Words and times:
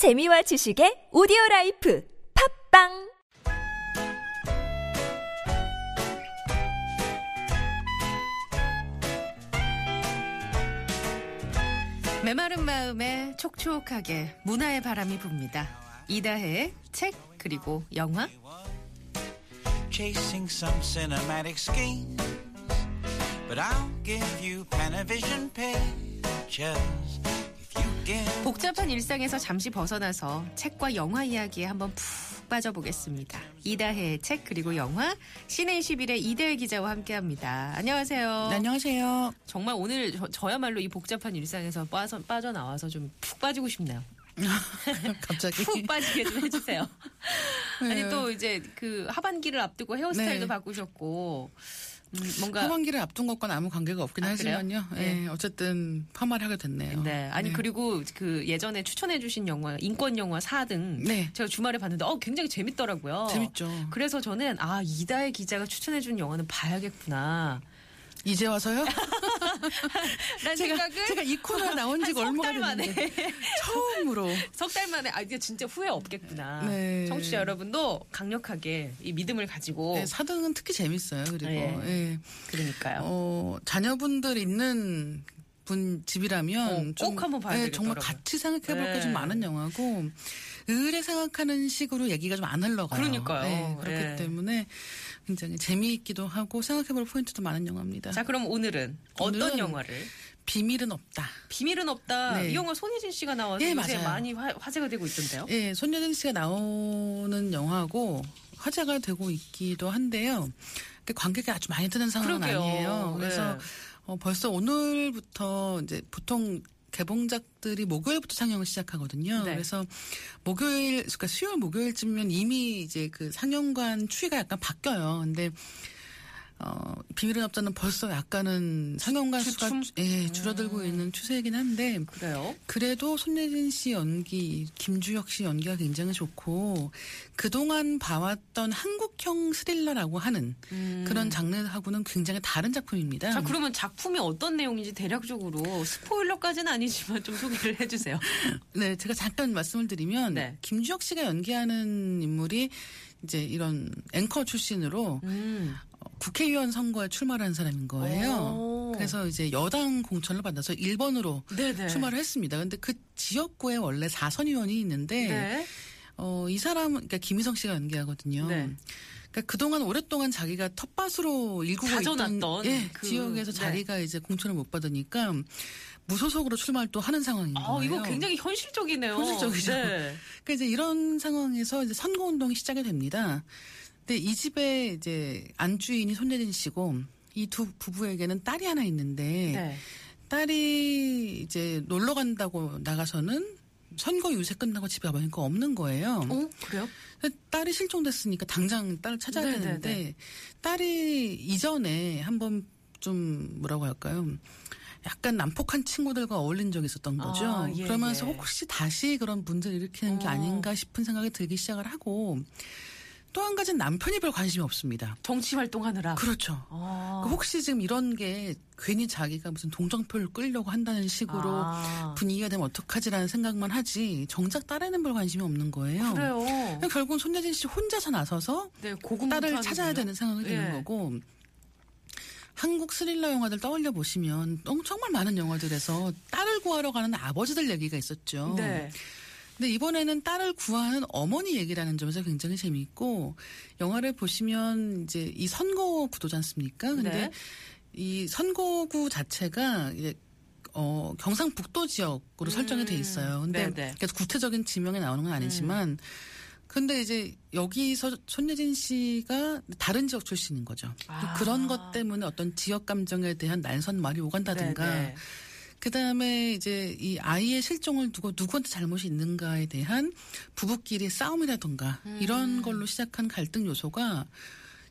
재미와 0.00 0.40
지식의 0.40 1.10
오디오 1.12 1.36
라이프 1.50 2.02
팟빵 2.72 3.10
메마른 12.24 12.64
마음에 12.64 13.36
촉촉하게 13.36 14.40
문화의 14.46 14.80
바람이 14.80 15.18
붑니다. 15.18 15.68
이다혜의 16.08 16.72
책 16.92 17.12
그리고 17.36 17.84
영화 17.94 18.26
chasing 19.90 20.50
some 20.50 20.80
cinematic 20.80 21.58
schemes. 21.58 22.16
But 23.48 23.58
I'll 23.58 23.90
give 24.02 24.24
you 24.40 24.64
Panavision 24.64 25.52
pictures. 25.52 27.20
복잡한 28.44 28.90
일상에서 28.90 29.38
잠시 29.38 29.70
벗어나서 29.70 30.44
책과 30.54 30.94
영화 30.94 31.24
이야기에 31.24 31.66
한번 31.66 31.92
푹 31.94 32.48
빠져보겠습니다. 32.48 33.40
이다혜의 33.64 34.20
책 34.20 34.44
그리고 34.44 34.74
영화 34.74 35.14
시내 35.46 35.78
21의 35.78 36.18
이다혜 36.18 36.56
기자와 36.56 36.90
함께합니다. 36.90 37.74
안녕하세요. 37.76 38.48
네, 38.50 38.56
안녕하세요. 38.56 39.32
정말 39.46 39.74
오늘 39.78 40.12
저, 40.32 40.50
야말로이 40.50 40.88
복잡한 40.88 41.36
일상에서 41.36 41.84
빠져, 41.84 42.18
빠져나와서 42.22 42.88
좀 42.88 43.10
푹 43.20 43.38
빠지고 43.38 43.68
싶네요. 43.68 44.02
갑자기. 45.20 45.64
푹 45.64 45.86
빠지게 45.86 46.24
좀 46.24 46.44
해주세요. 46.44 46.88
아니 47.80 48.02
네. 48.02 48.08
또 48.08 48.30
이제 48.30 48.62
그 48.74 49.06
하반기를 49.10 49.60
앞두고 49.60 49.96
헤어스타일도 49.98 50.44
네. 50.44 50.46
바꾸셨고 50.46 51.50
음, 52.14 52.32
뭔가 52.40 52.64
하반기를 52.64 52.98
앞둔 53.00 53.26
것과는 53.26 53.54
아무 53.54 53.68
관계가 53.68 54.02
없긴 54.02 54.24
아? 54.24 54.30
하지만요. 54.30 54.84
네. 54.94 55.24
예, 55.24 55.28
어쨌든 55.28 56.06
파마를 56.12 56.44
하게 56.46 56.56
됐네요. 56.56 57.02
네. 57.02 57.28
아니 57.32 57.52
그리고 57.52 58.02
그 58.14 58.44
예전에 58.46 58.82
추천해주신 58.82 59.46
영화 59.46 59.76
인권 59.80 60.18
영화 60.18 60.38
4등 60.38 61.04
네. 61.06 61.30
제가 61.32 61.48
주말에 61.48 61.78
봤는데 61.78 62.04
어 62.04 62.18
굉장히 62.18 62.48
재밌더라고요. 62.48 63.28
재밌죠. 63.30 63.86
그래서 63.90 64.20
저는 64.20 64.56
아 64.58 64.82
이다혜 64.84 65.30
기자가 65.30 65.66
추천해준 65.66 66.18
영화는 66.18 66.46
봐야겠구나. 66.48 67.60
이제 68.24 68.46
와서요? 68.46 68.84
란 70.44 70.56
제가 70.56 70.76
생각을 70.76 71.06
제가 71.06 71.22
이 71.22 71.36
코너에 71.36 71.74
나온 71.74 72.04
지가 72.04 72.20
얼마나 72.20 72.58
만에 72.58 72.92
됐는데 72.92 73.32
처음으로 73.64 74.28
석 74.52 74.70
달 74.72 74.86
만에 74.88 75.10
아 75.10 75.20
이게 75.20 75.38
진짜 75.38 75.66
후회 75.66 75.88
없겠구나. 75.88 76.62
네. 76.66 77.06
청취자 77.06 77.38
여러분도 77.38 78.00
강력하게 78.12 78.92
이 79.02 79.12
믿음을 79.12 79.46
가지고 79.46 79.94
네, 79.96 80.04
4등은 80.04 80.54
특히 80.54 80.72
재밌어요. 80.72 81.24
그리고 81.30 81.50
예. 81.50 81.80
예. 81.86 82.18
그러니까요. 82.46 83.00
어, 83.02 83.58
자녀분들 83.64 84.36
있는 84.38 85.24
분 85.64 86.02
집이라면 86.06 86.94
어, 86.98 87.04
꼭 87.04 87.22
한번 87.22 87.40
봐야 87.40 87.58
예, 87.60 87.70
정말 87.70 87.94
되겠더라고요. 87.94 88.00
같이 88.18 88.38
생각해볼 88.38 88.84
네. 88.84 88.94
게좀 88.94 89.12
많은 89.12 89.42
영화고 89.42 90.10
의뢰 90.68 91.02
생각하는 91.02 91.68
식으로 91.68 92.08
얘기가 92.10 92.36
좀 92.36 92.44
안 92.44 92.62
흘러가요. 92.64 93.00
그러니까요. 93.00 93.46
예, 93.46 93.76
그렇기 93.84 94.04
예. 94.04 94.16
때문에 94.16 94.66
굉장히 95.26 95.56
재미있기도 95.56 96.26
하고 96.26 96.62
생각해볼 96.62 97.04
포인트도 97.04 97.42
많은 97.42 97.66
영화입니다. 97.66 98.10
자 98.12 98.22
그럼 98.24 98.46
오늘은 98.46 98.98
어떤 99.14 99.42
오늘은 99.42 99.58
영화를? 99.58 100.04
비밀은 100.46 100.90
없다. 100.90 101.28
비밀은 101.48 101.88
없다. 101.88 102.40
네. 102.40 102.50
이 102.50 102.54
영화 102.54 102.74
손예진 102.74 103.12
씨가 103.12 103.34
나와서 103.36 103.64
예, 103.64 103.70
요새 103.72 103.94
맞아요. 103.94 104.02
많이 104.08 104.32
화, 104.32 104.52
화제가 104.58 104.88
되고 104.88 105.06
있던데요. 105.06 105.46
예, 105.48 105.74
손예진 105.74 106.12
씨가 106.12 106.32
나오는 106.32 107.52
영화고 107.52 108.22
화제가 108.56 108.98
되고 108.98 109.30
있기도 109.30 109.90
한데요. 109.90 110.50
관객이 111.14 111.50
아주 111.50 111.68
많이 111.70 111.88
드는 111.88 112.10
상황은 112.10 112.40
그러게요. 112.40 112.60
아니에요. 112.62 113.16
그래서 113.18 113.52
네. 113.54 113.58
어, 114.06 114.16
벌써 114.16 114.50
오늘부터 114.50 115.80
이제 115.82 116.02
보통 116.10 116.62
개봉작들이 116.90 117.84
목요일부터 117.84 118.34
상영을 118.34 118.66
시작하거든요. 118.66 119.44
네. 119.44 119.52
그래서 119.52 119.84
목요일, 120.44 121.02
그러니까 121.02 121.26
수요일 121.26 121.56
목요일쯤이면 121.58 122.30
이미 122.30 122.80
이제 122.82 123.08
그 123.08 123.30
상영관 123.32 124.08
추이가 124.08 124.38
약간 124.38 124.58
바뀌어요. 124.60 125.20
근데 125.20 125.50
어, 126.62 126.94
비밀은 127.14 127.42
없다는 127.44 127.72
벌써 127.72 128.10
약간은 128.10 128.96
상영관 129.00 129.40
수가 129.40 129.66
주춤? 129.66 129.82
주- 129.82 129.92
예, 129.98 130.30
줄어들고 130.30 130.84
있는 130.84 131.10
추세이긴 131.10 131.54
한데 131.54 131.98
그래요? 132.06 132.54
그래도 132.66 133.16
손예진 133.16 133.70
씨 133.70 133.92
연기, 133.92 134.66
김주혁 134.76 135.30
씨 135.30 135.44
연기가 135.44 135.76
굉장히 135.76 136.12
좋고 136.12 136.90
그동안 137.36 137.98
봐왔던 137.98 138.72
한국형 138.72 139.52
스릴러라고 139.54 140.18
하는 140.18 140.54
그런 141.06 141.30
장르하고는 141.30 142.04
굉장히 142.04 142.40
다른 142.42 142.72
작품입니다. 142.72 143.28
음. 143.28 143.32
자 143.32 143.40
그러면 143.42 143.72
작품이 143.72 144.18
어떤 144.18 144.56
내용인지 144.56 144.92
대략적으로 144.92 145.82
스포일러까지는 145.84 146.70
아니지만 146.70 147.22
좀 147.24 147.34
소개를 147.36 147.80
해 147.80 147.88
주세요. 147.88 148.18
네, 148.74 148.96
제가 148.96 149.14
잠깐 149.14 149.52
말씀을 149.54 149.88
드리면 149.88 150.34
네. 150.34 150.56
김주혁 150.60 151.02
씨가 151.02 151.24
연기하는 151.24 152.22
인물이 152.22 152.68
이제 153.22 153.42
이런 153.42 153.90
앵커 154.12 154.44
출신으로 154.44 155.20
음. 155.24 155.74
어, 156.00 156.10
국회의원 156.18 156.70
선거에 156.72 157.08
출마를 157.08 157.44
한 157.46 157.54
사람인 157.54 157.88
거예요. 157.88 158.32
오. 158.58 158.92
그래서 158.94 159.26
이제 159.26 159.50
여당 159.52 160.02
공천을 160.02 160.42
받아서 160.42 160.72
1번으로 160.74 161.42
네네. 161.56 161.88
출마를 161.88 162.18
했습니다. 162.18 162.58
근데 162.58 162.76
그 162.76 162.92
지역구에 163.14 163.76
원래 163.76 164.06
4선 164.08 164.46
의원이 164.46 164.78
있는데 164.80 165.28
네. 165.28 165.66
어, 166.16 166.46
이 166.50 166.58
사람은, 166.58 166.92
그러니까 166.94 167.16
김희성 167.18 167.54
씨가 167.54 167.74
연기하거든요. 167.74 168.46
네. 168.48 168.68
그러니까 169.30 169.40
그동안 169.52 169.82
오랫동안 169.82 170.30
자기가 170.30 170.70
텃밭으로 170.74 171.64
일구고 171.64 172.00
있던 172.00 172.40
예, 172.66 172.90
그- 172.92 173.08
지역에서 173.08 173.52
네. 173.52 173.58
자기가 173.58 173.98
이제 174.00 174.18
공천을 174.18 174.54
못 174.56 174.70
받으니까 174.70 175.32
무소속으로 176.06 176.56
출마를 176.56 176.88
또 176.90 176.98
하는 177.00 177.22
상황인 177.22 177.56
아 177.56 177.68
거예요. 177.68 177.84
이거 177.94 178.02
굉장히 178.02 178.36
현실적이네요. 178.36 179.14
현실적이죠. 179.14 179.72
네. 179.72 180.16
그러니까 180.44 180.52
이제 180.54 180.66
이런 180.66 181.18
상황에서 181.20 181.84
이제 181.84 181.94
선거 181.94 182.24
운동이 182.24 182.54
시작이 182.56 182.82
됩니다. 182.82 183.44
근데 184.10 184.24
이 184.24 184.34
집에 184.34 184.88
이제 184.88 185.46
안주인이 185.56 186.16
손예진 186.16 186.50
씨고 186.50 186.96
이 187.36 187.46
두 187.46 187.70
부부에게는 187.78 188.42
딸이 188.42 188.66
하나 188.66 188.82
있는데 188.82 189.22
네. 189.22 189.76
딸이 190.26 191.42
이제 191.42 191.80
놀러 191.86 192.14
간다고 192.14 192.76
나가서는 192.82 193.56
선거 193.96 194.32
유세 194.32 194.54
끝나고 194.56 194.88
집에 194.88 195.06
가보니까 195.06 195.42
없는 195.42 195.76
거예요. 195.76 196.26
어 196.28 196.50
그래요? 196.64 196.88
딸이 197.50 197.72
실종됐으니까 197.72 198.46
당장 198.46 199.00
딸을 199.00 199.20
찾아야 199.20 199.44
네네네. 199.44 199.62
되는데 199.64 200.14
딸이 200.60 201.34
이전에 201.34 202.20
한번 202.20 202.66
좀 202.98 203.60
뭐라고 203.60 203.84
할까요? 203.84 204.26
약간 205.06 205.36
난폭한 205.36 205.84
친구들과 205.84 206.36
어울린 206.36 206.72
적이 206.72 206.86
있었던 206.86 207.16
거죠. 207.16 207.44
아, 207.44 207.70
예, 207.76 207.84
그러면서 207.84 208.26
예. 208.26 208.32
혹시 208.32 208.66
다시 208.66 209.16
그런 209.18 209.44
문제를 209.44 209.76
일으키는 209.76 210.18
게 210.18 210.26
어. 210.26 210.30
아닌가 210.30 210.74
싶은 210.74 211.04
생각이 211.04 211.30
들기 211.30 211.56
시작을 211.56 211.86
하고 211.86 212.40
또 213.32 213.42
한 213.42 213.54
가지는 213.54 213.78
남편이 213.78 214.20
별 214.20 214.32
관심이 214.32 214.62
없습니다. 214.62 215.16
정치 215.22 215.56
활동하느라. 215.56 216.14
그렇죠. 216.16 216.64
아. 216.68 217.22
그 217.24 217.30
혹시 217.30 217.62
지금 217.62 217.80
이런 217.80 218.14
게 218.14 218.54
괜히 218.78 219.06
자기가 219.06 219.50
무슨 219.50 219.70
동정표를 219.70 220.28
끌려고 220.32 220.70
한다는 220.70 221.06
식으로 221.06 221.42
아. 221.44 222.14
분위기가 222.16 222.48
되면 222.48 222.64
어떡하지라는 222.66 223.28
생각만 223.28 223.70
하지 223.70 224.26
정작 224.28 224.66
딸에는 224.66 225.02
별 225.02 225.14
관심이 225.14 225.42
없는 225.42 225.70
거예요. 225.70 226.14
그래요. 226.14 226.38
그러니까 226.40 226.88
결국은 226.88 227.18
손예진 227.18 227.52
씨 227.52 227.66
혼자서 227.66 228.10
나서서 228.10 228.70
네 228.82 228.94
딸을 229.28 229.60
찾아야 229.62 229.92
되는 229.92 230.14
상황이 230.14 230.44
되는 230.44 230.68
예. 230.68 230.72
거고 230.72 231.14
한국 232.54 232.92
스릴러 232.92 233.32
영화들 233.32 233.58
떠올려 233.58 233.90
보시면 233.90 234.62
정말 234.84 235.10
많은 235.12 235.38
영화들에서 235.38 236.12
딸을 236.30 236.60
구하러 236.60 236.92
가는 236.92 237.14
아버지들 237.14 237.70
얘기가 237.70 237.96
있었죠. 237.96 238.54
네. 238.56 238.90
근데 239.60 239.74
이번에는 239.74 240.22
딸을 240.22 240.54
구하는 240.54 241.02
어머니 241.10 241.54
얘기라는 241.58 241.98
점에서 241.98 242.22
굉장히 242.22 242.56
재미있고 242.56 243.36
영화를 243.78 244.14
보시면 244.14 245.02
이제 245.02 245.30
이 245.36 245.46
선거 245.46 246.06
구도지 246.06 246.34
않습니까? 246.36 246.94
근데 246.94 247.10
네. 247.10 247.30
이 247.92 248.26
선거구 248.26 249.10
자체가 249.10 249.92
이제 249.92 250.14
어, 250.72 251.12
경상북도 251.18 251.88
지역으로 251.88 252.50
설정이 252.50 252.86
돼 252.86 252.94
있어요. 252.94 253.42
근데 253.42 253.66
음. 253.66 253.74
네네. 253.74 253.96
그래서 253.98 254.14
구체적인 254.14 254.64
지명이 254.64 254.98
나오는 254.98 255.24
건 255.24 255.32
아니지만 255.34 255.98
근데 256.66 257.02
이제 257.02 257.36
여기서 257.52 258.16
손예진 258.26 258.72
씨가 258.72 259.60
다른 259.76 260.08
지역 260.08 260.24
출신인 260.24 260.64
거죠. 260.64 260.90
아. 261.06 261.34
그런 261.34 261.68
것 261.68 261.90
때문에 261.90 262.24
어떤 262.24 262.56
지역 262.56 262.86
감정에 262.86 263.34
대한 263.34 263.60
난선 263.60 264.00
말이 264.00 264.22
오간다든가 264.22 264.86
네네. 264.86 265.14
그다음에 265.80 266.52
이제 266.52 266.94
이 267.00 267.18
아이의 267.18 267.62
실종을 267.62 268.12
두고 268.12 268.32
누구한테 268.36 268.68
잘못이 268.68 269.06
있는가에 269.08 269.66
대한 269.66 270.12
부부끼리 270.54 271.08
싸움이라든가 271.10 272.00
음. 272.06 272.18
이런 272.20 272.62
걸로 272.62 272.84
시작한 272.86 273.28
갈등 273.28 273.64
요소가 273.66 274.26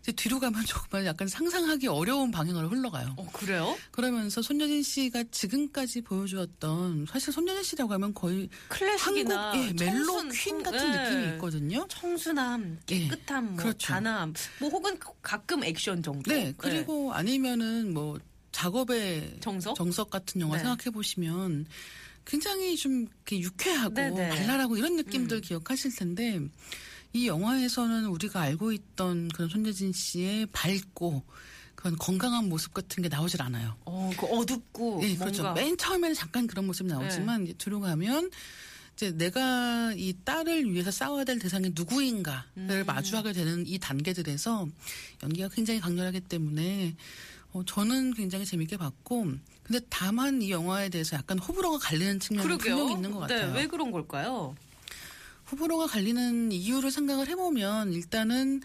이제 0.01 0.11
뒤로 0.13 0.39
가면 0.39 0.63
정말 0.65 1.05
약간 1.05 1.27
상상하기 1.27 1.87
어려운 1.87 2.31
방향으로 2.31 2.69
흘러가요. 2.69 3.13
어 3.17 3.27
그래요? 3.33 3.77
그러면서 3.91 4.41
손예진 4.41 4.81
씨가 4.81 5.25
지금까지 5.29 6.01
보여주었던 6.01 7.05
사실 7.07 7.33
손예진 7.33 7.63
씨라고 7.63 7.93
하면 7.93 8.13
거의 8.13 8.49
클래식이나 8.69 9.51
한국 9.51 9.81
예, 9.81 9.85
멜로 9.91 10.21
퀸 10.29 10.31
청- 10.31 10.63
같은 10.63 10.79
예. 10.79 11.03
느낌이 11.09 11.33
있거든요. 11.33 11.85
청순함, 11.89 12.79
예. 12.91 13.07
깨끗함, 13.09 13.45
뭐 13.47 13.55
그렇죠. 13.57 13.87
단함, 13.93 14.33
뭐 14.59 14.69
혹은 14.69 14.97
가끔 15.21 15.63
액션 15.65 16.01
정도. 16.01 16.31
네, 16.31 16.53
그리고 16.57 17.13
아니면은 17.13 17.93
뭐 17.93 18.17
작업의 18.51 19.37
정석? 19.39 20.09
같은 20.09 20.41
영화 20.41 20.57
네. 20.57 20.63
생각해 20.63 20.91
보시면 20.91 21.65
굉장히 22.25 22.77
좀 22.77 23.07
이렇게 23.25 23.39
유쾌하고 23.39 23.95
네네. 23.95 24.29
발랄하고 24.29 24.77
이런 24.77 24.95
느낌들 24.95 25.37
음. 25.37 25.41
기억하실 25.41 25.95
텐데 25.95 26.39
이 27.13 27.27
영화에서는 27.27 28.05
우리가 28.05 28.41
알고 28.41 28.71
있던 28.71 29.29
그런 29.29 29.49
손예진 29.49 29.91
씨의 29.93 30.47
밝고 30.47 31.23
그런 31.75 31.97
건강한 31.97 32.49
모습 32.49 32.73
같은 32.73 33.01
게 33.01 33.09
나오질 33.09 33.41
않아요. 33.41 33.75
어, 33.85 34.11
그 34.17 34.25
어둡고 34.25 34.99
예, 35.03 35.07
뭔가 35.15 35.25
네. 35.25 35.31
그렇죠. 35.31 35.53
맨 35.53 35.77
처음에는 35.77 36.13
잠깐 36.13 36.45
그런 36.45 36.67
모습이 36.67 36.89
나오지만 36.89 37.45
이제 37.45 37.53
들어가면 37.57 38.29
이제 38.95 39.11
내가 39.11 39.93
이 39.95 40.13
딸을 40.25 40.73
위해서 40.73 40.91
싸워야 40.91 41.23
될 41.23 41.39
대상이 41.39 41.71
누구인가를 41.73 42.43
음. 42.57 42.83
마주하게 42.85 43.31
되는 43.31 43.65
이 43.65 43.79
단계들에서 43.79 44.67
연기가 45.23 45.47
굉장히 45.47 45.79
강렬하기 45.79 46.19
때문에 46.21 46.97
어, 47.51 47.63
저는 47.65 48.13
굉장히 48.13 48.45
재밌게 48.45 48.77
봤고 48.77 49.33
근데 49.63 49.85
다만 49.89 50.41
이 50.41 50.51
영화에 50.51 50.89
대해서 50.89 51.15
약간 51.15 51.37
호불호가 51.37 51.77
갈리는 51.77 52.19
측면이 52.19 52.47
그러게요. 52.47 52.75
분명히 52.75 52.95
있는 52.95 53.11
것 53.11 53.19
같아요. 53.19 53.51
네, 53.53 53.59
왜 53.59 53.67
그런 53.67 53.91
걸까요? 53.91 54.55
호불호가 55.51 55.87
갈리는 55.87 56.51
이유를 56.51 56.91
생각을 56.91 57.27
해보면 57.27 57.93
일단은 57.93 58.61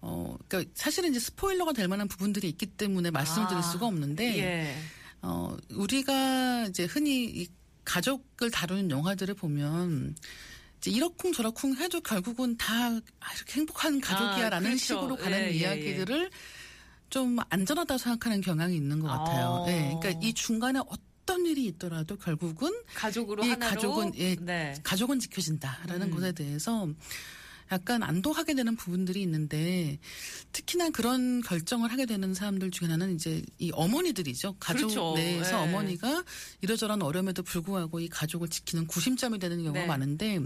어, 0.00 0.36
그러니까 0.48 0.70
사실은 0.74 1.10
이제 1.10 1.20
스포일러가 1.20 1.72
될 1.72 1.88
만한 1.88 2.08
부분들이 2.08 2.48
있기 2.48 2.66
때문에 2.66 3.10
말씀드릴 3.10 3.58
아, 3.58 3.62
수가 3.62 3.86
없는데 3.86 4.38
예. 4.38 4.76
어, 5.22 5.56
우리가 5.70 6.66
이제 6.68 6.84
흔히 6.84 7.24
이 7.24 7.48
가족을 7.84 8.50
다루는 8.50 8.90
영화들을 8.90 9.34
보면 9.34 10.16
이제 10.78 10.90
이러쿵 10.90 11.32
저러쿵 11.32 11.76
해도 11.76 12.00
결국은 12.00 12.56
다 12.56 12.86
아, 12.86 13.32
이렇게 13.36 13.58
행복한 13.58 14.00
가족이야라는 14.00 14.70
그렇죠. 14.70 14.84
식으로 14.84 15.16
가는 15.16 15.38
예, 15.38 15.46
예, 15.48 15.50
이야기들을 15.50 16.30
좀 17.10 17.38
안전하다고 17.48 17.98
생각하는 17.98 18.40
경향이 18.40 18.74
있는 18.74 19.00
것 19.00 19.08
같아요. 19.08 19.64
어. 19.64 19.66
예, 19.68 19.96
그러니까 20.00 20.20
이 20.22 20.32
중간에 20.32 20.80
어떤 20.86 21.44
일이 21.44 21.66
있더라도 21.66 22.16
결국은 22.16 22.72
가족으로 22.94 23.44
이 23.44 23.50
하나로 23.50 23.74
가족은 23.74 24.12
예, 24.16 24.36
네. 24.36 24.74
가족은 24.82 25.18
지켜진다라는 25.18 26.08
음. 26.08 26.10
것에 26.14 26.32
대해서 26.32 26.88
약간 27.72 28.02
안도하게 28.02 28.54
되는 28.54 28.74
부분들이 28.76 29.22
있는데 29.22 29.98
특히나 30.52 30.90
그런 30.90 31.40
결정을 31.42 31.92
하게 31.92 32.06
되는 32.06 32.34
사람들 32.34 32.70
중에 32.70 32.88
하나는 32.88 33.14
이제 33.14 33.42
이 33.58 33.70
어머니들이죠. 33.72 34.56
가족 34.58 34.88
그렇죠. 34.88 35.14
내에서 35.14 35.64
네. 35.64 35.68
어머니가 35.68 36.24
이러저런 36.60 37.02
어려움에도 37.02 37.42
불구하고 37.42 38.00
이 38.00 38.08
가족을 38.08 38.48
지키는 38.48 38.86
구심점이 38.86 39.38
되는 39.38 39.58
경우가 39.58 39.80
네. 39.80 39.86
많은데 39.86 40.40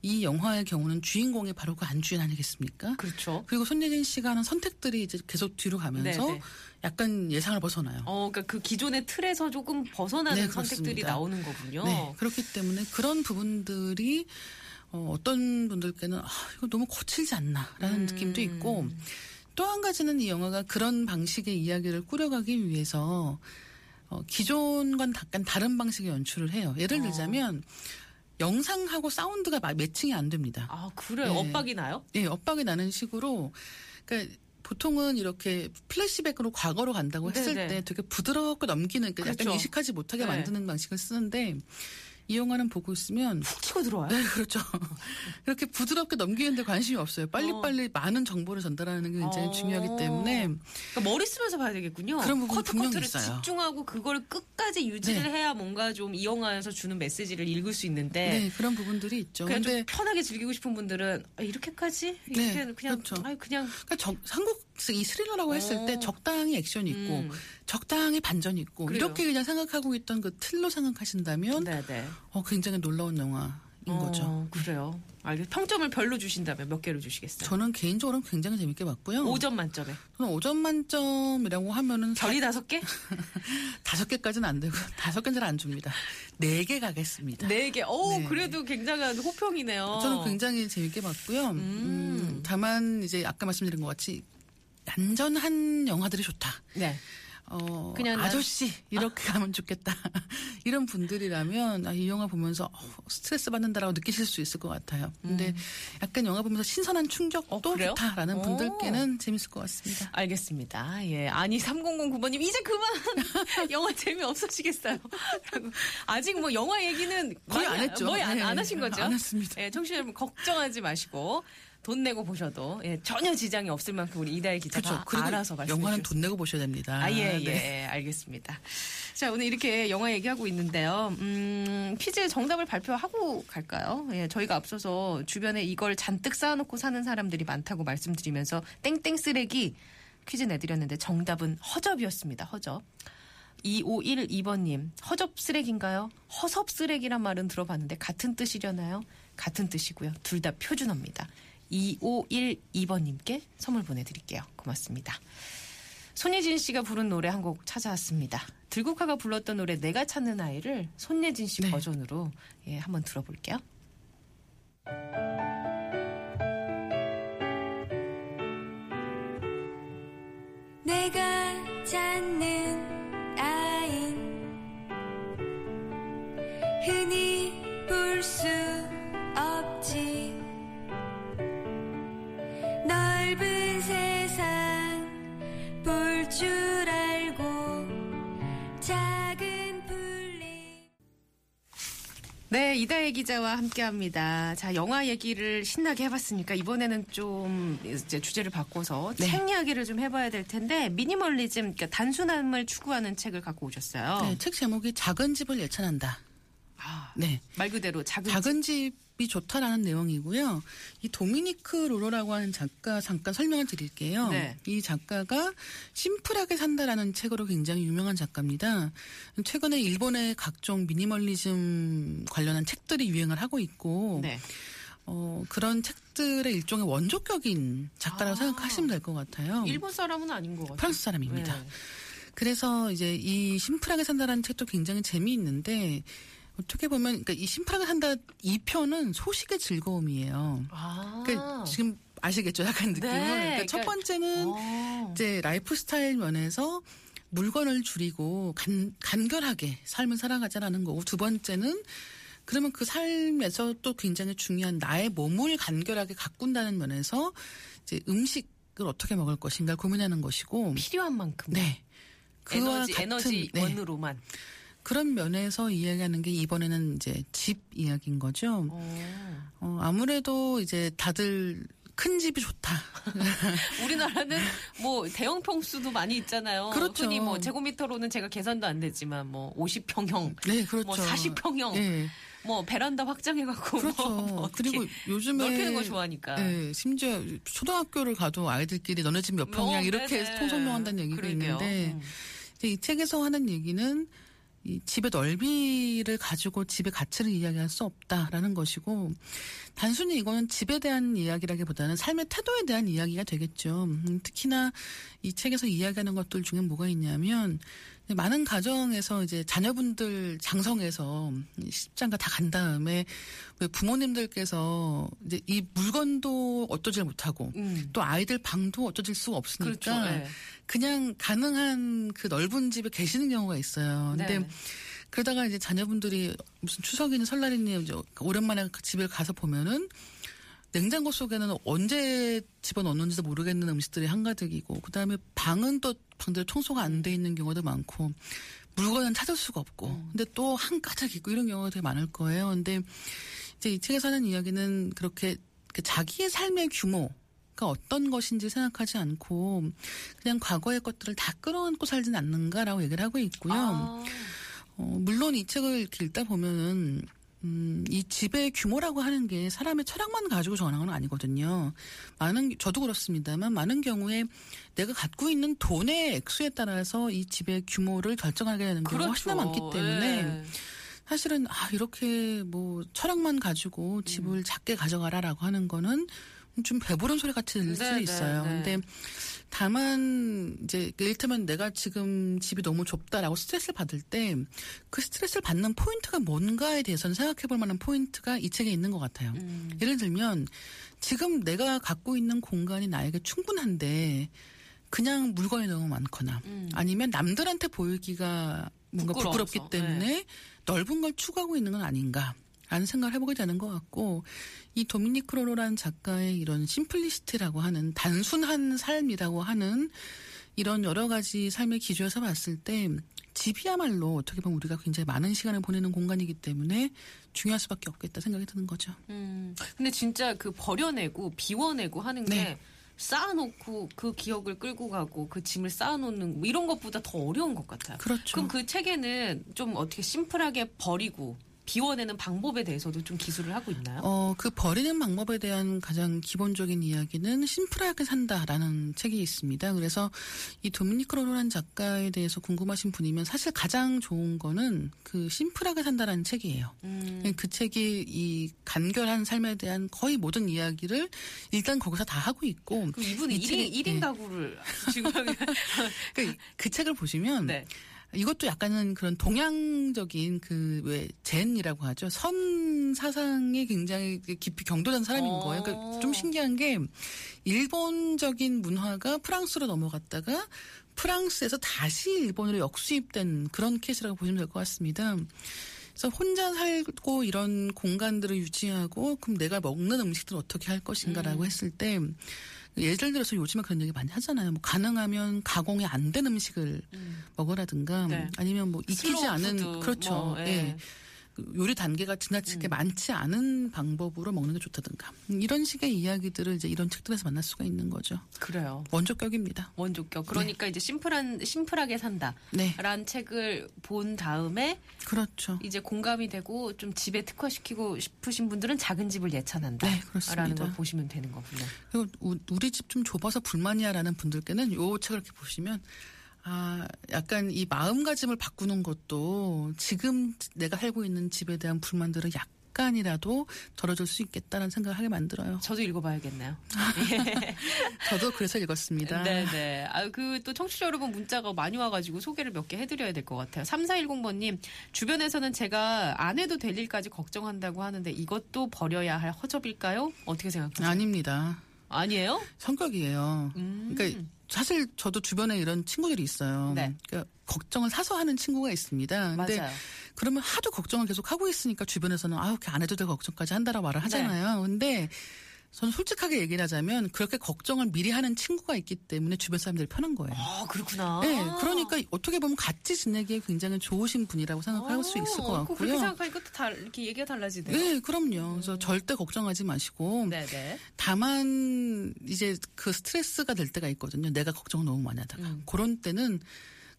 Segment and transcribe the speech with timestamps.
[0.00, 2.96] 이 영화의 경우는 주인공이 바로 그 안주인 아니겠습니까?
[2.96, 3.44] 그렇죠.
[3.46, 6.40] 그리고 손예진 씨가 하는 선택들이 이제 계속 뒤로 가면서 네, 네.
[6.84, 8.02] 약간 예상을 벗어나요.
[8.06, 11.02] 어, 그러니까 그 기존의 틀에서 조금 벗어나는 네, 선택들이.
[11.02, 11.84] 나오는 거군요.
[11.84, 14.26] 네, 그렇기 때문에 그런 부분들이
[14.92, 16.26] 어, 어떤 분들께는 아,
[16.58, 18.06] 이거 너무 거칠지 않나라는 음.
[18.06, 18.88] 느낌도 있고
[19.54, 23.38] 또 한 가지는 이 영화가 그런 방식의 이야기를 꾸려가기 위해서
[24.08, 26.74] 어, 기존과는 약간 다른 방식의 연출을 해요.
[26.78, 27.02] 예를 어.
[27.02, 27.62] 들자면
[28.40, 30.66] 영상하고 사운드가 마- 매칭이 안 됩니다.
[30.70, 31.32] 아, 그래요?
[31.32, 31.38] 네.
[31.38, 32.04] 엇박이 나요?
[32.14, 33.52] 예, 엇박이 나는 식으로
[34.04, 37.68] 그러니까 보통은 이렇게 플래시백으로 과거로 간다고 했을 네네.
[37.68, 39.44] 때 되게 부드럽게 넘기는 그러니까 그렇죠.
[39.44, 40.28] 약간 이식하지 못하게 네.
[40.30, 41.56] 만드는 방식을 쓰는데
[42.28, 44.08] 이 영화는 보고 있으면 푹 치고 들어와요.
[44.10, 44.60] 네, 그렇죠.
[45.46, 47.26] 이렇게 부드럽게 넘기는데 관심이 없어요.
[47.28, 49.50] 빨리빨리 많은 정보를 전달하는 게 굉장히 어.
[49.50, 52.18] 중요하기 때문에 그러니까 머리 쓰면서 봐야 되겠군요.
[52.18, 53.36] 그런 부분이 커트 분명히 커트를 있어요.
[53.36, 55.30] 집중하고 그걸 끝까지 유지를 네.
[55.30, 59.46] 해야 뭔가 좀 이 영화에서 주는 메시지를 읽을 수 있는데 네, 그런 부분들이 있죠.
[59.46, 63.16] 그냥 근데 좀 편하게 즐기고 싶은 분들은 아, 이렇게까지 네, 이렇게 그냥 그렇죠.
[63.24, 65.86] 아이 그냥 그러니까 적- 한국 이 스릴러라고 했을 어.
[65.86, 67.30] 때 적당히 액션이 있고 음.
[67.66, 68.96] 적당히 반전이 있고 그래요.
[69.04, 72.08] 이렇게 그냥 생각하고 있던 그 틀로 생각하신다면 네네.
[72.30, 73.52] 어, 굉장히 놀라운 영화인
[73.86, 74.22] 거죠.
[74.24, 75.00] 어, 그래요.
[75.24, 75.48] 알겠.
[75.50, 77.48] 평점을 별로 주신다면 몇 개를 주시겠어요?
[77.48, 79.22] 저는 개인적으로 는 굉장히 재밌게 봤고요.
[79.24, 79.94] 5점 만점에.
[80.18, 82.80] 저는 5점 만점이라고 하면은 별이 다섯 개?
[83.84, 85.92] 다섯 개까지는 안 되고 다섯 개는 잘 안 줍니다.
[86.38, 87.46] 네 개 가겠습니다.
[87.46, 87.82] 네 개.
[87.82, 88.24] 오, 네.
[88.24, 90.00] 그래도 굉장한 호평이네요.
[90.02, 91.50] 저는 굉장히 재밌게 봤고요.
[91.50, 94.24] 음, 다만 이제 아까 말씀드린 것 같이
[94.86, 96.50] 안전한 영화들이 좋다.
[96.74, 96.96] 네.
[97.46, 99.94] 어, 그냥 난- 아저씨 이렇게 가면 좋겠다.
[100.64, 105.12] 이런 분들이라면 아, 이 영화 보면서 어, 스트레스 받는다라고 느끼실 수 있을 것 같아요.
[105.20, 105.54] 근데
[106.02, 107.80] 약간 영화 보면서 신선한 충격도 음.
[107.82, 107.86] 어?
[107.88, 108.42] 좋다라는 오.
[108.42, 110.08] 분들께는 재밌을 것 같습니다.
[110.12, 111.06] 알겠습니다.
[111.08, 111.28] 예.
[111.28, 112.88] 아니, 3009번님, 이제 그만!
[113.70, 114.94] 영화 재미없으시겠어요?
[114.94, 115.10] 라고.
[116.06, 118.06] 아직 뭐 영화 얘기는 거의 많이 안 했죠.
[118.06, 118.42] 거의 안, 네.
[118.42, 119.02] 안 하신 거죠?
[119.02, 119.60] 안 했습니다.
[119.60, 121.44] 예, 청취자 여러분 걱정하지 마시고.
[121.82, 125.26] 돈 내고 보셔도 예, 전혀 지장이 없을 만큼 우리 이다혜 기자가 그렇죠.
[125.26, 126.08] 알아서 말씀해 영화는 주셨습니다.
[126.08, 127.02] 돈 내고 보셔야 됩니다.
[127.02, 127.86] 아, 예, 예, 네.
[127.86, 128.60] 알겠습니다.
[129.14, 131.12] 자, 오늘 이렇게 영화 얘기하고 있는데요.
[131.18, 134.06] 음, 퀴즈 정답을 발표하고 갈까요?
[134.12, 139.74] 예, 저희가 앞서서 주변에 이걸 잔뜩 쌓아놓고 사는 사람들이 많다고 말씀드리면서 땡땡 쓰레기
[140.28, 142.44] 퀴즈 내드렸는데 정답은 허접이었습니다.
[142.44, 142.82] 허접.
[143.64, 146.08] 2512번님, 허접 쓰레기인가요?
[146.42, 149.02] 허섭 쓰레기란 말은 들어봤는데 같은 뜻이려나요?
[149.36, 150.12] 같은 뜻이고요.
[150.22, 151.28] 둘 다 표준어입니다.
[151.72, 154.42] 2512번님께 선물 보내드릴게요.
[154.56, 155.14] 고맙습니다.
[156.14, 158.40] 손예진 씨가 부른 노래 한 곡 찾아왔습니다.
[158.70, 161.70] 들국화가 불렀던 노래 내가 찾는 아이를 손예진 씨 네.
[161.70, 162.30] 버전으로
[162.68, 163.58] 예, 한번 들어볼게요.
[170.84, 172.91] 내가 찾는
[193.12, 194.54] 기자와 함께합니다.
[194.56, 199.26] 자, 영화 얘기를 신나게 해봤으니까 이번에는 좀 이제 주제를 바꿔서 네.
[199.26, 204.20] 책 이야기를 좀 해봐야 될 텐데 미니멀리즘, 그러니까 단순함을 추구하는 책을 갖고 오셨어요.
[204.22, 206.18] 네, 책 제목이 작은 집을 예찬한다.
[206.78, 207.40] 아, 네.
[207.56, 210.62] 말 그대로 작은, 작은 집집 이 좋다라는 내용이고요.
[211.02, 214.28] 이 도미니크 로로라고 하는 작가 잠깐 설명을 드릴게요.
[214.28, 214.56] 네.
[214.66, 215.52] 이 작가가
[215.92, 218.90] 심플하게 산다라는 책으로 굉장히 유명한 작가입니다.
[219.44, 224.38] 최근에 일본의 각종 미니멀리즘 관련한 책들이 유행을 하고 있고 네.
[225.04, 228.38] 어, 그런 책들의 일종의 원조격인 작가라고 아.
[228.38, 229.64] 생각하시면 될 것 같아요.
[229.66, 230.76] 일본 사람은 아닌 것 같아요.
[230.76, 231.54] 프랑스 사람입니다.
[231.54, 231.66] 네.
[232.34, 236.02] 그래서 이제 이 심플하게 산다라는 책도 굉장히 재미있는데
[236.58, 240.66] 어떻게 보면 그러니까 이 심플하게 산다 2편은 소식의 즐거움이에요.
[240.70, 241.22] 아.
[241.24, 242.64] 그러니까 지금 아시겠죠?
[242.64, 243.08] 약간 느낌을.
[243.10, 245.10] 네, 그러니까 첫 그러니까- 번째는 어.
[245.12, 246.80] 이제 라이프 스타일 면에서
[247.30, 251.82] 물건을 줄이고 간, 간결하게 삶을 살아가자라는 거고 두 번째는
[252.44, 257.32] 그러면 그 삶에서 또 굉장히 중요한 나의 몸을 간결하게 가꾼다는 면에서
[257.84, 261.54] 이제 음식을 어떻게 먹을 것인가 고민하는 것이고 필요한 만큼.
[261.54, 261.82] 네.
[262.44, 263.60] 그와 에너지, 같은 에너지 네.
[263.62, 264.20] 원으로만.
[264.82, 268.66] 그런 면에서 이야기하는 게 이번에는 이제 집 이야기인 거죠.
[268.70, 269.02] 어.
[269.60, 272.72] 어, 아무래도 이제 다들 큰 집이 좋다.
[273.84, 274.38] 우리나라는
[274.80, 276.70] 뭐 대형 평수도 많이 있잖아요.
[276.70, 277.04] 그렇죠.
[277.04, 280.86] 흔히 뭐 제곱미터로는 제가 계산도 안 되지만 뭐 50평형, 네, 그렇죠.
[280.86, 282.08] 뭐 40평형, 예.
[282.44, 284.08] 뭐 베란다 확장해갖고 그렇죠.
[284.08, 286.36] 뭐, 뭐 어떻게 그리고 요즘에 넓히는 거 좋아하니까.
[286.36, 290.24] 네, 심지어 초등학교를 가도 아이들끼리 너네 집 몇 평이야 어, 이렇게.
[290.38, 291.52] 통성명한다는 얘기가 그러게요.
[291.52, 292.00] 있는데 음.
[292.64, 294.06] 이 책에서 하는 얘기는
[294.64, 299.12] 이 집의 넓이를 가지고 집의 가치를 이야기할 수 없다라는 것이고
[299.74, 303.84] 단순히 이거는 집에 대한 이야기라기보다는 삶의 태도에 대한 이야기가 되겠죠.
[303.84, 304.70] 음, 특히나
[305.22, 307.58] 이 책에서 이야기하는 것들 중에 뭐가 있냐면
[308.14, 311.32] 많은 가정에서 이제 자녀분들 장성해서
[311.70, 313.04] 십장가 다 간 다음에
[313.60, 317.88] 왜 부모님들께서 이제 이 물건도 어쩌질 못하고 음.
[317.92, 320.04] 또 아이들 방도 어쩌질 수가 없으니까 그렇죠.
[320.04, 320.26] 네.
[320.64, 324.14] 그냥 가능한 그 넓은 집에 계시는 경우가 있어요.
[324.16, 324.48] 근데 네.
[325.10, 329.88] 그러다가 이제 자녀분들이 무슨 추석이니 설날이니 이제 오랜만에 그 집에 가서 보면은
[330.72, 337.34] 냉장고 속에는 언제 집어넣는지도 모르겠는 음식들이 한가득이고 그다음에 방은 또 방대로 청소가 안 돼 있는
[337.34, 338.12] 경우도 많고
[338.76, 340.08] 물건은 찾을 수가 없고 음.
[340.12, 342.48] 근데 또 한가득 있고 이런 경우가 되게 많을 거예요.
[342.48, 342.80] 근데
[343.58, 345.36] 이제 이 책에서 하는 이야기는 그렇게
[345.74, 347.10] 그 자기의 삶의 규모
[347.54, 349.70] 가 어떤 것인지 생각하지 않고
[350.22, 353.52] 그냥 과거의 것들을 다 끌어안고 살진 않는가라고 얘기를 하고 있고요.
[353.52, 354.04] 아,
[354.78, 357.02] 어, 물론 이 책을 읽다 보면은
[357.44, 361.72] 음, 이 집의 규모라고 하는 게 사람의 철학만 가지고 정하는 건 아니거든요.
[362.18, 364.24] 많은 저도 그렇습니다만 많은 경우에
[364.74, 370.18] 내가 갖고 있는 돈의 액수에 따라서 이 집의 규모를 결정하게 되는 경우가 훨씬 많기 때문에
[370.18, 370.44] 예.
[371.08, 376.06] 사실은 아 이렇게 뭐 철학만 가지고 집을 작게 가져가라라고 하는 거는
[376.64, 378.44] 좀 배부른 소리 같이 들릴 수 네, 네, 있어요.
[378.44, 378.48] 네.
[378.48, 378.86] 근데
[379.54, 384.34] 다만 이제 이를테면 내가 지금 집이 너무 좁다라고 스트레스를 받을 때
[384.90, 389.32] 그 스트레스를 받는 포인트가 뭔가에 대해서는 생각해 볼 만한 포인트가 이 책에 있는 것 같아요.
[389.36, 389.70] 음.
[389.80, 390.46] 예를 들면
[391.00, 394.28] 지금 내가 갖고 있는 공간이 나에게 충분한데
[394.90, 396.68] 그냥 물건이 너무 많거나 음.
[396.74, 400.24] 아니면 남들한테 보이기가 뭔가 부끄러워서, 부끄럽기 때문에
[400.66, 402.34] 넓은 걸 추구하고 있는 건 아닌가.
[402.72, 404.24] 라는 생각을 해보게 되는 것 같고
[404.74, 409.90] 이 도미니 크 로로라는 작가의 이런 심플리시티라고 하는 단순한 삶이라고 하는
[410.56, 412.88] 이런 여러 가지 삶의 기조에서 봤을 때
[413.34, 416.88] 집이야말로 어떻게 보면 우리가 굉장히 많은 시간을 보내는 공간이기 때문에
[417.34, 418.94] 중요할 수밖에 없겠다 생각이 드는 거죠.
[419.10, 419.54] 음.
[419.76, 422.58] 근데 진짜 그 버려내고 비워내고 하는 게 네.
[422.96, 427.98] 쌓아놓고 그 기억을 끌고 가고 그 짐을 쌓아놓는 뭐 이런 것보다 더 어려운 것 같아요.
[427.98, 428.32] 그렇죠.
[428.32, 434.00] 그럼 그 책에는 좀 어떻게 심플하게 버리고 비워내는 방법에 대해서도 좀 기술을 하고 있나요?
[434.02, 439.72] 어, 그 버리는 방법에 대한 가장 기본적인 이야기는 심플하게 산다라는 책이 있습니다.
[439.74, 440.10] 그래서
[440.62, 446.70] 이 도미니크 로로란 작가에 대해서 궁금하신 분이면 사실 가장 좋은 거는 그 심플하게 산다라는 책이에요.
[446.84, 447.32] 음.
[447.36, 451.08] 그 책이 이 간결한 삶에 대한 거의 모든 이야기를
[451.52, 454.00] 일단 거기서 다 하고 있고 이분은 이 1인, 책이- 일인 네.
[454.00, 454.58] 가구를
[454.92, 455.12] 지금
[456.14, 457.64] 그, 그 책을 보시면 네.
[458.14, 462.10] 이것도 약간은 그런 동양적인 그 왜 젠이라고 하죠.
[462.10, 465.40] 선 사상에 굉장히 깊이 경도된 사람인 어.
[465.40, 465.62] 거예요.
[465.62, 466.78] 그러니까 좀 신기한 게
[467.44, 470.46] 일본적인 문화가 프랑스로 넘어갔다가
[470.94, 475.16] 프랑스에서 다시 일본으로 역수입된 그런 케이스라고 보시면 될 것 같습니다.
[475.92, 481.46] 그래서 혼자 살고 이런 공간들을 유지하고 그럼 내가 먹는 음식들을 어떻게 할 것인가라고 음.
[481.46, 481.98] 했을 때
[482.76, 484.50] 예를 들어서 요즘에 그런 얘기 많이 하잖아요.
[484.52, 486.80] 뭐 가능하면 가공이 안 된 음식을
[487.36, 488.28] 먹으라든가 네.
[488.36, 490.10] 아니면 뭐 익히지 않은 food, 그렇죠.
[490.10, 490.46] 뭐, 예.
[490.46, 490.76] 예.
[491.56, 496.90] 요리 단계가 지나치게 많지 않은 방법으로 먹는 게 좋다든가 음, 이런 식의 이야기들을 이제 이런
[496.90, 498.20] 책들에서 만날 수가 있는 거죠.
[498.38, 498.84] 그래요.
[498.90, 499.72] 원조격입니다.
[499.76, 500.26] 원조격.
[500.26, 502.34] 그러니까 이제 심플한 심플하게 산다.
[502.50, 505.58] 네, 라는 책을 본 다음에 그렇죠.
[505.62, 509.86] 이제 공감이 되고 좀 집에 특화시키고 싶으신 분들은 작은 집을 예찬한다.
[509.88, 510.42] 네, 그렇습니다.
[510.42, 511.64] 라는 걸 보시면 되는 거군요.
[511.90, 515.80] 그리고 우- 우리 집 좀 좁아서 불만이야라는 분들께는 요 책을 이렇게 보시면
[516.44, 523.46] 아 약간 이 마음가짐을 바꾸는 것도 지금 내가 살고 있는 집에 대한 불만들을 약간이라도
[523.76, 525.60] 덜어줄 수 있겠다는 생각을 하게 만들어요.
[525.62, 526.56] 저도 읽어봐야겠네요.
[528.08, 529.22] 저도 그래서 읽었습니다.
[529.22, 529.86] 네네.
[529.90, 533.64] 아, 그 또 청취자 여러분 문자가 많이 와가지고 소개를 몇 개 해드려야 될 것 같아요.
[533.64, 534.58] 3410번님,
[534.92, 540.12] 주변에서는 제가 안 해도 될 일까지 걱정한다고 하는데 이것도 버려야 할 허접일까요?
[540.24, 540.88] 어떻게 생각하세요?
[540.88, 541.58] 아닙니다.
[541.88, 542.40] 아니에요?
[542.58, 543.52] 성격이에요.
[543.56, 543.92] 음.
[543.94, 544.20] 그러니까
[544.52, 546.72] 사실 저도 주변에 이런 친구들이 있어요.
[546.74, 546.94] 네.
[547.08, 549.36] 그러니까 걱정을 사서 하는 친구가 있습니다.
[549.36, 549.72] 근데 맞아요.
[550.14, 554.02] 그러면 하도 걱정을 계속 하고 있으니까 주변에서는 걔안 해도 될 걱정까지 한다라고 말을 네.
[554.04, 554.62] 하잖아요.
[554.62, 555.08] 근데
[555.72, 560.34] 저는 솔직하게 얘기를 하자면 그렇게 걱정을 미리 하는 친구가 있기 때문에 주변 사람들이 편한 거예요.
[560.36, 561.20] 아, 그렇구나.
[561.22, 565.74] 네, 그러니까 어떻게 보면 같이 지내기에 굉장히 좋으신 분이라고 생각할 수 있을 것 어, 그거
[565.74, 565.98] 그렇게 같고요.
[565.98, 567.74] 생각하니까 또 달, 이렇게 얘기가 달라지네요.
[567.76, 568.52] 네, 그럼요.
[568.52, 570.78] 그래서 절대 걱정하지 마시고 네네.
[570.96, 574.28] 다만 이제 그 스트레스가 될 때가 있거든요.
[574.28, 575.62] 내가 걱정을 너무 많이 하다가 음.
[575.64, 576.40] 그런 때는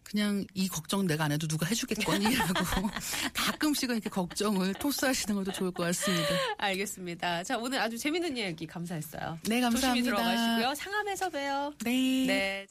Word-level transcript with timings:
그냥 0.04 0.46
이 0.54 0.68
걱정 0.68 1.06
내가 1.06 1.24
안 1.24 1.32
해도 1.32 1.48
누가 1.48 1.66
해주겠거니라고 1.66 2.54
가끔씩은 3.34 3.96
이렇게 3.96 4.10
걱정을 4.10 4.74
토스하시는 4.74 5.34
것도 5.34 5.52
좋을 5.52 5.70
것 5.72 5.82
같습니다. 5.84 6.28
알겠습니다. 6.58 7.42
자, 7.42 7.58
오늘 7.58 7.80
아주 7.80 7.98
재밌는 7.98 8.36
이야기 8.36 8.66
감사했어요. 8.66 9.38
네, 9.48 9.60
조심히 9.60 10.02
감사합니다. 10.02 10.16
들어가시고요. 10.16 10.74
상암에서 10.74 11.28
봬요. 11.30 11.74
네. 11.84 11.90
네. 12.26 12.62